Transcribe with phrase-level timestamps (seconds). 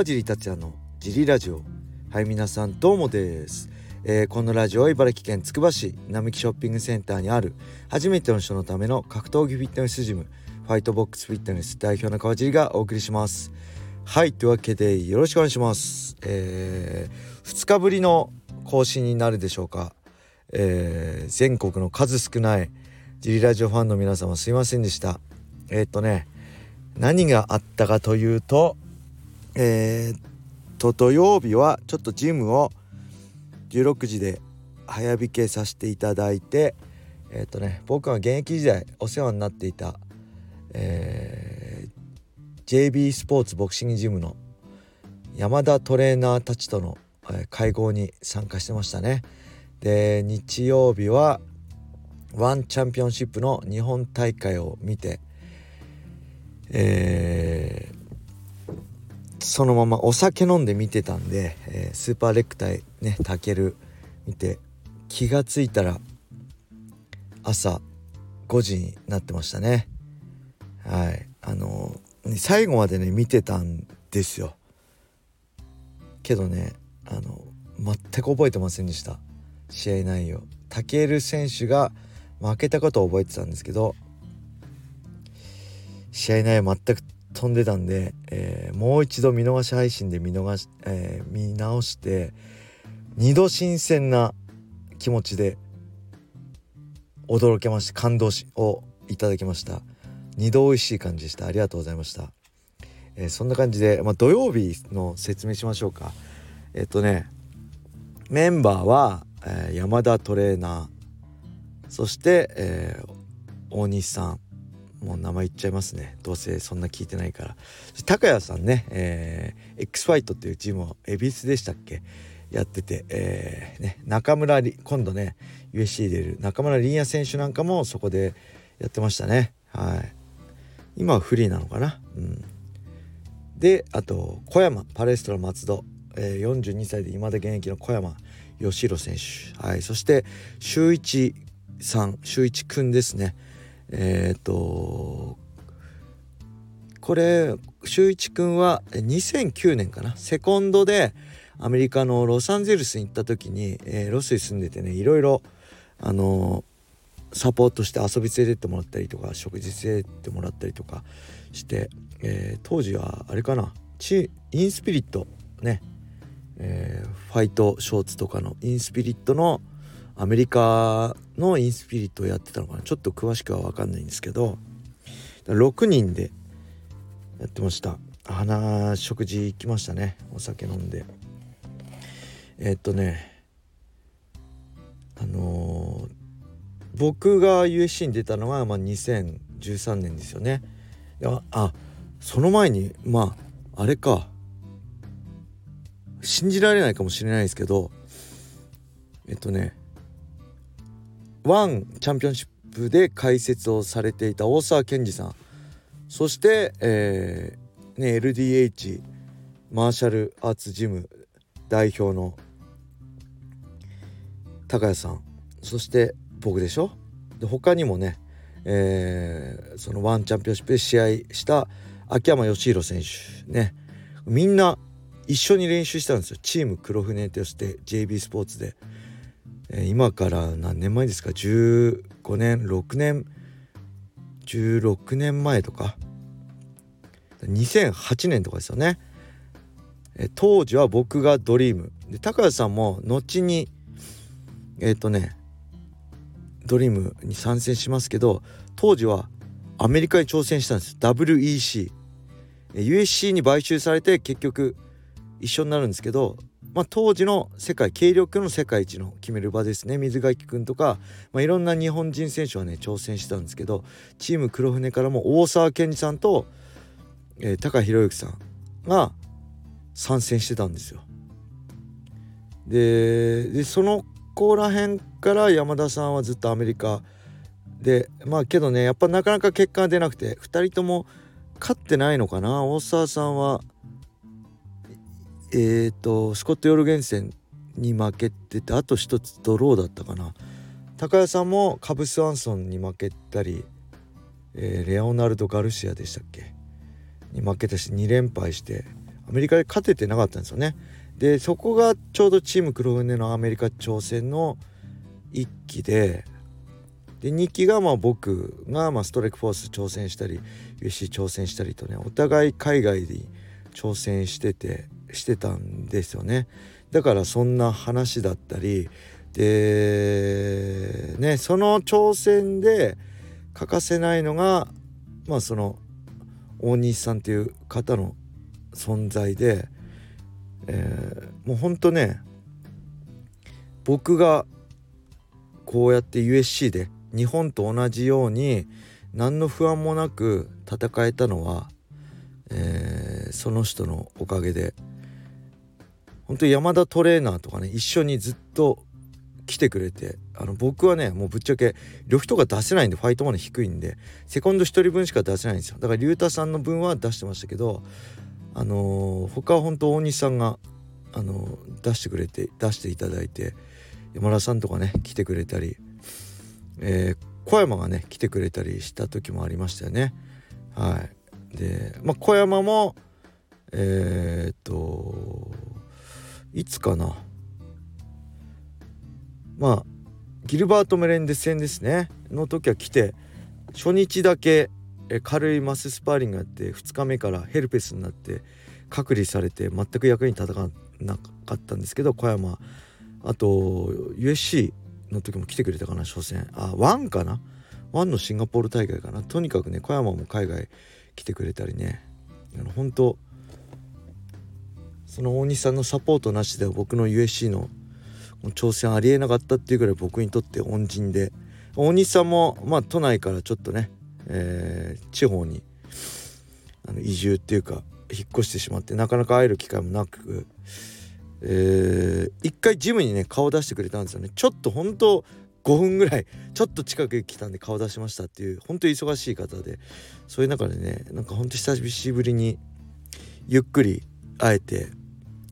[0.00, 1.60] 川尻達也のジリラジオ。
[2.10, 3.68] はい皆さんどうもです、
[4.02, 7.52] えー、このラジオは茨城県つくば市並木ショッピングセンターにある
[7.90, 10.26] 初めての人のための格闘技フィットネスジム
[10.66, 13.52] ファイトボックスフィットネス代表の川尻がお送りします。
[14.06, 16.16] はいというわけでよろしくお願いします。
[16.22, 18.32] えー、2日ぶりの
[18.64, 19.92] 更新になるでしょうか、
[20.54, 22.70] えー、全国の数少ない
[23.20, 25.20] ジリラジオファンの皆様すいませんでした。
[25.68, 26.26] えー、っとね
[26.96, 28.78] 何があったかというと
[29.62, 32.70] えー、と土曜日はちょっとジムを
[33.68, 34.40] 16時で
[34.86, 36.74] 早引けさせていただいて
[37.30, 40.00] えっとね僕が現役時代お世話になっていた、
[40.72, 44.34] えー、JB スポーツボクシングジムの
[45.34, 46.96] 山田トレーナーたちとの、
[47.30, 49.22] え会合に参加してましたね。
[49.80, 51.40] で日曜日は
[52.34, 55.20] ワンチャンピオンシップの日本大会を見て、
[56.70, 57.89] え、
[59.40, 63.76] そのままお酒飲んで見てたんで、えー、スーパーレック対ねたける
[64.26, 64.58] 見て
[65.08, 65.98] 気が付いたら
[67.42, 67.80] 朝
[68.48, 69.88] 5時になってましたね。
[70.84, 71.26] はい。
[71.42, 71.96] あの
[72.36, 74.54] 最後までね見てたんですよ。
[76.22, 76.74] けどね
[77.06, 77.40] あの
[77.78, 79.18] 全く覚えてませんでした。
[79.70, 80.42] 試合内容。
[80.68, 81.92] タケル選手が
[82.40, 83.94] 負けたことを覚えてたんですけど
[86.12, 92.32] 試合内容全く飛んでたんで、えー、もう一度見逃し配信で見逃し、えー、見直して
[93.18, 94.34] 2度新鮮な
[94.98, 95.56] 気持ちで
[97.28, 99.82] 驚けました感動しをいただきました。
[100.36, 101.46] 2度美味しい感じでした。
[101.46, 102.32] ありがとうございました、
[103.16, 106.12] えー、そんな感じで、まあ、土曜日の説明しましょうか。
[106.74, 107.28] えっとね
[108.30, 111.90] メンバーは、え、山田トレーナー。
[111.90, 113.02] そして、え、
[113.70, 114.40] 大西さん。
[115.00, 116.18] もう名前言っちゃいますね。
[116.22, 117.56] どうせそんな聞いてないから。
[118.04, 122.02] 高谷さんね、えー、X ファイトっていうチームを恵比寿でしたっけ？
[122.50, 125.36] やってて、えーね、中村今度ね
[125.72, 128.34] USC 出る中村凛也選手なんかもそこで
[128.78, 129.52] やってましたね。
[129.68, 130.12] はい。
[130.96, 132.00] 今はフリーなのかな？
[132.16, 132.44] うん。
[133.56, 135.84] であと小山パレストラ松戸、
[136.16, 138.16] えー、42歳で未だ現役の小山
[138.58, 139.56] 義弘選手。
[139.64, 139.82] はい。
[139.82, 140.24] そして
[140.58, 141.34] 周一
[141.80, 143.36] さん周一くんですね。
[143.92, 145.38] えっ、ー、と
[147.00, 150.16] これ周一くんは2009年かな？
[150.16, 151.14] セコンドで
[151.58, 155.42] アメリカのロサンゼルスに行った時に、えー、ロスに住んでてねいろいろ
[155.98, 161.02] あのー、サポートして遊び連れてってもらったりとか食事連れてってもらったりとか
[161.52, 161.90] して、
[162.22, 163.72] えー、当時はあれかな？
[163.98, 165.26] チインスピリット
[165.62, 165.82] ね、
[166.58, 169.60] えファイトショーツとかのインスピリットの
[170.20, 172.82] アメリカのインスピリットをやってたのかな。
[172.82, 174.58] ちょっと詳しくは分かんないんですけど
[175.46, 176.30] 6人で
[177.38, 177.96] やってました。
[178.26, 180.18] 花食事行きましたね。
[180.34, 181.06] お酒飲んで。
[182.58, 183.42] えー、っとね
[185.18, 190.62] あのー、僕が USC に出たのは、まあ、2013年ですよね。
[191.24, 191.72] ああ
[192.20, 193.34] その前にま
[193.74, 194.28] ああれか。
[196.20, 197.90] 信じられないかもしれないですけど
[199.26, 199.79] えっとね
[201.44, 205.34] ワンチャンピオンシップで解説をされていた大沢健二さん。
[206.08, 209.00] そして、えーね、LDH
[209.72, 211.08] マーシャルアーツジム
[211.68, 212.36] 代表の
[214.68, 215.22] 高谷さん。
[215.62, 216.90] そして僕でしょ？
[217.38, 218.18] で他にもね、
[218.64, 221.68] えー、そのワンチャンピオンシップで試合した
[222.08, 223.74] 秋山義弘選手ね。
[224.26, 224.78] みんな
[225.26, 226.36] 一緒に練習したんですよ。
[226.42, 228.74] チーム黒船として JB スポーツで。
[229.72, 233.24] 今から何年前ですか？15年6年
[234.44, 235.96] ？16年前とか
[237.42, 238.98] ？2008年とかですよね、
[240.34, 241.92] 当時は僕がドリーム。
[242.10, 243.68] で高橋さんも後に
[244.80, 245.36] えっ、ー、とね
[246.66, 248.42] ドリームに参戦しますけど
[248.74, 249.28] 当時は
[249.78, 250.96] アメリカに挑戦したんです。
[251.00, 251.92] WEC
[252.74, 254.76] USC に買収されて結局
[255.40, 256.36] 一緒になるんですけど
[256.72, 260.98] まあ、当時の世界軽量級の世界一の決める場ですね水垣君とか、
[261.32, 263.84] まあ、いろんな日本人選手はね挑戦してたんですけど
[264.18, 266.46] チーム黒船からも大沢健二さんと、
[267.40, 268.38] えー、高博之さん
[268.86, 269.12] が
[269.94, 271.02] 参戦してたんですよ。
[272.66, 277.02] でその子らへんから山田さんはずっとアメリカ
[277.82, 281.04] でまあけどねやっぱなかなか結果が出なくて2人とも
[281.58, 283.60] 勝ってないのかな大沢さんは
[285.52, 287.32] えっ、ー、とスコット・ヨルゲンセン
[287.76, 290.34] に負けててあと一つドローだったかな
[290.96, 293.64] 高谷さんもカブス・アンソンに負けたり、
[294.54, 296.52] えー、レオナルド・ガルシアでしたっけ？
[297.32, 298.84] に負けたし2連敗して
[299.28, 300.76] アメリカで勝ててなかったんですよね。
[301.16, 304.56] でそこがちょうどチーム黒船のアメリカ挑戦の
[305.32, 306.24] 1期で
[307.20, 310.40] で2期がまあ僕がまあストライクフォース挑戦したり
[310.80, 313.16] USC 挑戦したりとねお互い海外で
[313.74, 316.46] 挑戦しててしてたんですよね。
[316.90, 318.88] だからそんな話だったり
[319.32, 322.98] でねその挑戦で
[323.54, 324.66] 欠かせないのが
[325.26, 325.78] まあその
[326.58, 328.14] 大西さんっていう方の
[328.74, 329.68] 存在で、
[330.66, 332.20] えー、もうほんとね
[333.84, 334.44] 僕が
[335.64, 338.66] こうやって USC で日本と同じように
[339.14, 341.68] 何の不安もなく戦えたのは、
[342.50, 344.74] えー、その人のおかげで
[346.30, 348.84] 本当山田トレーナーとかね一緒にずっと
[349.46, 351.74] 来てくれてあの僕はねもうぶっちゃけ
[352.06, 353.98] 呂布とか出せないんでファイトマネー低いんで
[354.28, 357.82] セコンド1人分しか出せないんですよだから龍太さんの分は出してましたけど
[358.54, 360.60] あのー、他は本当大西さんが、
[361.12, 363.56] あのー、出してくれて出していただいて
[364.14, 365.76] 山田さんとかね来てくれたり
[366.80, 370.14] えー、小山がね来てくれたりした時もありましたよね。
[370.74, 371.00] は
[371.52, 372.94] い、で、まあ、小山も
[373.72, 375.50] えー、っと
[376.52, 377.16] いつかな。
[379.58, 379.84] まあ
[380.46, 382.08] ギルバート・メレンデス戦ですね。
[382.30, 383.14] の時は来て
[383.72, 384.70] 初日だけ
[385.22, 388.42] 軽いマススパーリングやって2日目からヘルペスになって
[388.88, 390.68] 隔離されて全く役に立た
[391.00, 391.16] な
[391.46, 392.58] かったんですけど小山。
[393.22, 393.46] あと
[394.16, 394.72] USC
[395.10, 396.48] の時も来てくれたかな初戦。
[396.52, 397.40] あワンかな？
[397.92, 399.22] ワンのシンガポール大会かな。
[399.22, 400.68] とにかくね小山も海外
[401.16, 402.06] 来てくれたりね。
[402.58, 403.18] あの本当
[405.10, 407.68] その大西さんのサポートなしでは僕の USC の
[408.54, 411.32] 挑戦ありえなかったっていうぐらい僕にとって恩人で
[411.74, 413.90] 大西さんもまあ都内からちょっとね、
[414.28, 415.64] えー、地方に
[416.88, 420.46] あの移住っていうか引っ越してしまってなかなか会える機会もなく
[421.42, 424.28] えー、一回ジムにね顔出してくれたんですよね。
[424.34, 425.24] ちょっと本当
[425.64, 429.78] 5分ぐらいちょっと近く来たんで顔出しましたっていう本当忙しい方で
[430.28, 432.58] そういう中でねなんかほんと久しぶりに
[433.46, 434.02] ゆっくり
[434.38, 434.88] 会えて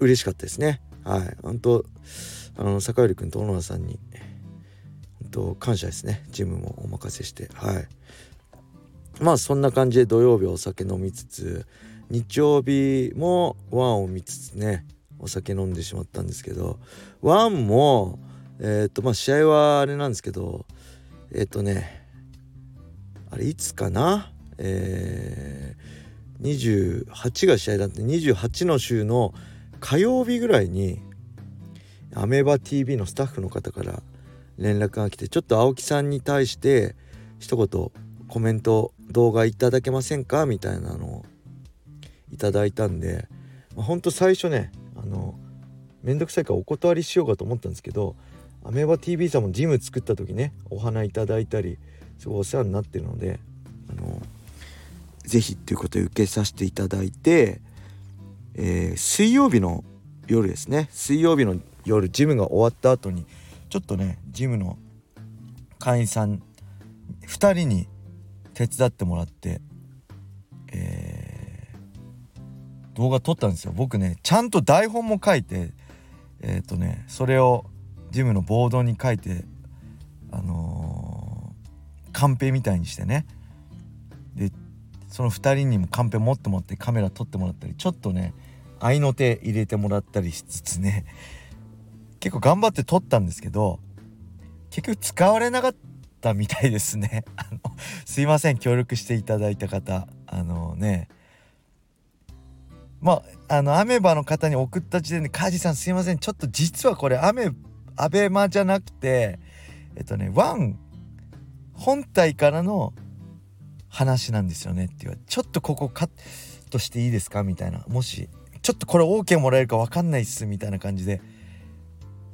[0.00, 0.80] 嬉しかったですね。
[1.04, 1.36] はい。
[1.42, 1.84] 本当
[2.56, 3.98] あの坂寄君と小野田さんに
[5.22, 6.24] 本当感謝ですね。
[6.30, 7.50] ジムもお任せして。
[7.54, 7.88] はい。
[9.20, 11.66] まあそんな感じで土曜日お酒飲みつつ
[12.10, 14.86] 日曜日もワンを見つつね
[15.18, 16.78] お酒飲んでしまったんですけど
[17.22, 18.18] ワンも
[18.60, 20.66] えっ、とまあ試合はあれなんですけど
[21.32, 22.06] えっ、とね
[23.30, 24.30] あれいつかな？
[24.58, 29.34] えー、28が試合だって28の週の
[29.84, 30.98] 火曜日ぐらいに
[32.14, 34.02] アメーバ TV のスタッフの方から
[34.56, 36.96] 連絡が来てちょっと青木さんに対して
[37.38, 37.90] 一言
[38.26, 40.46] コメント動画いただけませんか？
[40.46, 41.24] みたいなのを
[42.32, 43.28] いただいたんで、
[43.76, 45.34] まあ、ほんと最初ねあの
[46.02, 48.16] 面倒くさいからお断りしようかと思ったんですけど
[48.64, 51.76] アメーバ TV さんもジム作った時ねお花いただいたり
[52.18, 53.38] すごいお世話になってるので
[53.90, 54.22] あの
[55.24, 57.60] 是非っていうことで受けさせていただいて、
[58.54, 59.84] えー、水曜日の
[60.26, 60.88] 夜ですね。
[60.90, 63.26] 水曜日の夜ジムが終わった後に
[63.68, 64.78] ちょっとねジムの
[65.78, 66.42] 会員さん
[67.26, 67.88] 2人に
[68.54, 69.60] 手伝ってもらって
[72.94, 73.72] 動画撮ったんですよ。
[73.74, 75.72] 僕ねちゃんと台本も書いて
[76.40, 77.66] えっ、ー、とねそれを
[78.10, 79.44] ジムのボードに書いて
[80.30, 83.26] あのー、カンペみたいにしてね。
[84.34, 84.50] で
[85.08, 88.32] その2人にもカンペ持ってもらってカメラ撮ってもらったりちょっとね
[88.84, 91.06] 合いの手入れてもらったりしつつね
[92.20, 93.80] 結構頑張って撮ったんですけど
[94.68, 95.74] 結局使われなかっ
[96.20, 97.60] たみたいですね あの
[98.04, 101.08] すいません協力していただいた方あのね
[103.00, 106.18] まあ、あの、アメバの方に送った時点で、カジさんすいません。
[106.18, 107.50] ちょっと実はこれ、アメ、
[107.96, 109.38] アベマじゃなくて、
[109.94, 110.78] えっとね、ワン、
[111.74, 112.94] 本体からの
[113.90, 116.10] 話なんですよねって言われて、ちょっとここカッ
[116.70, 117.84] トしていいですかみたいな。
[117.88, 118.30] もし、
[118.64, 121.20] ちょっとこれ OK もらえるか分かんないっす、みたいな感じで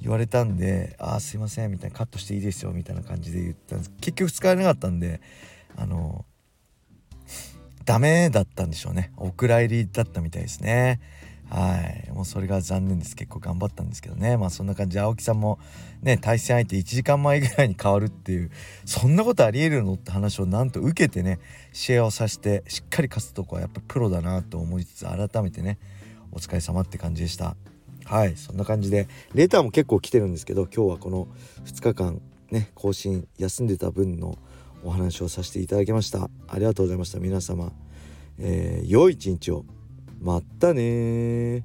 [0.01, 3.91] 言われたんで、ああ、すいません、みたいな、カットしていいですよ、みたいな感じで言ったんです。
[4.01, 5.21] 結局使えなかったんで、
[5.77, 6.25] あの、
[7.85, 9.11] ダメだったんでしょうね。
[9.17, 11.01] お蔵入りだったみたいですね。
[11.49, 12.09] はい。
[12.13, 13.17] もうそれが残念です。
[13.17, 14.37] 結構頑張ったんですけどね。
[14.37, 15.59] まあそんな感じで青木さんも
[16.01, 18.53] ね対戦相手1時間前ぐらいに変わるっていう
[18.85, 21.41] そんなことありえるのって話をなんと受けてね
[21.73, 25.79] 試合をさしてしっかり勝つとこはやっぱプロだなと思いつつ改めてね
[26.33, 27.57] お疲れ様って感じでした。
[28.05, 31.29] はいそんな感じでレターも結構来てるんですけど今日はこの
[31.65, 32.21] 2日間
[32.51, 34.37] ね更新休んでた分の
[34.83, 36.29] お話をさせていただきました。
[36.49, 37.21] ありがとうございました。
[37.21, 37.73] 皆様、
[38.39, 39.65] えー、良い一日を。
[40.21, 41.65] またね